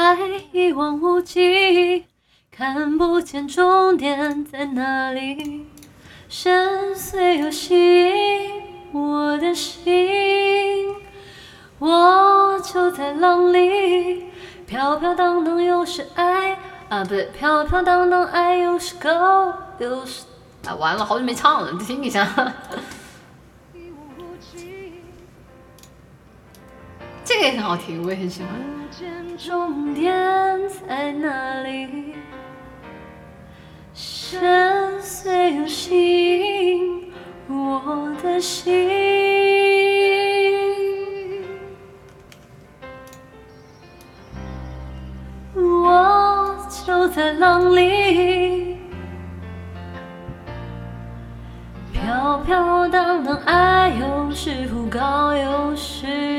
[0.00, 0.16] 爱
[0.50, 2.06] 一望无际，
[2.50, 5.66] 看不见终点在哪里。
[6.26, 10.88] 深邃又吸引我的心，
[11.78, 14.24] 我就在浪里
[14.66, 16.56] 飘飘荡荡，又是爱
[16.88, 20.22] 啊，不对，飘飘荡荡，爱又是高，又是
[20.66, 22.26] 啊，完了，好久没唱了，听一下。
[27.52, 28.50] 很好听，我也很喜欢。
[29.36, 30.12] 终点
[30.68, 32.14] 在哪里？
[33.94, 37.12] 深邃又吸引
[37.48, 38.88] 我的心。
[45.54, 46.56] 我
[46.86, 48.76] 就在浪里，
[51.92, 56.29] 飘飘荡荡，爱有时忽高有时。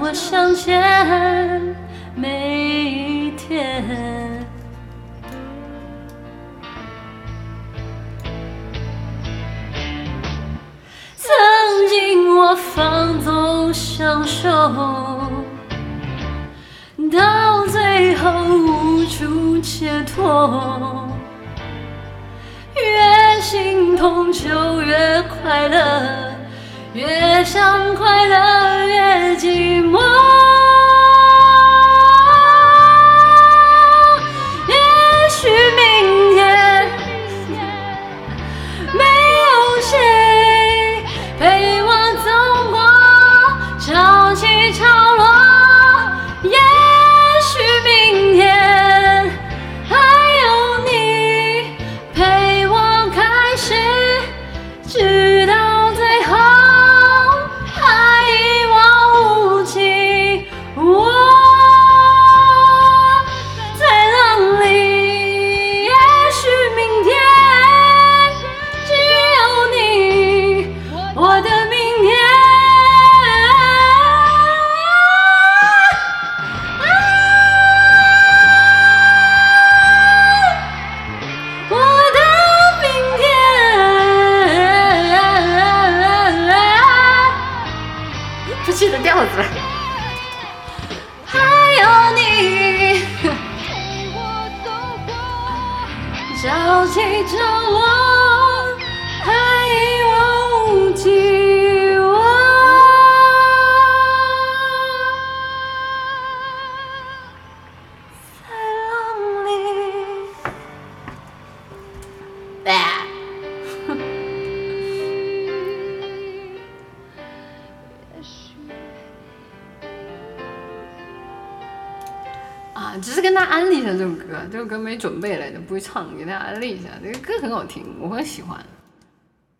[0.00, 1.76] 我相见，
[2.14, 3.84] 每一天。
[11.16, 11.28] 曾
[11.88, 14.50] 经我放纵享受，
[17.10, 21.08] 到最后无处解脱。
[22.76, 26.34] 越心痛就越快乐。
[26.92, 28.83] 越想快乐，
[29.36, 30.33] 寂寞。
[88.64, 89.44] 不记得调子了。
[91.26, 91.38] 还
[91.82, 93.04] 有你，
[96.42, 97.32] 潮起潮
[97.70, 97.78] 落，
[122.74, 126.88] 啊，只是跟大家安利一下这首歌，这首歌没准备来着，不会唱，给大家安利一下。
[127.02, 128.58] 这个歌很好听，我很喜欢。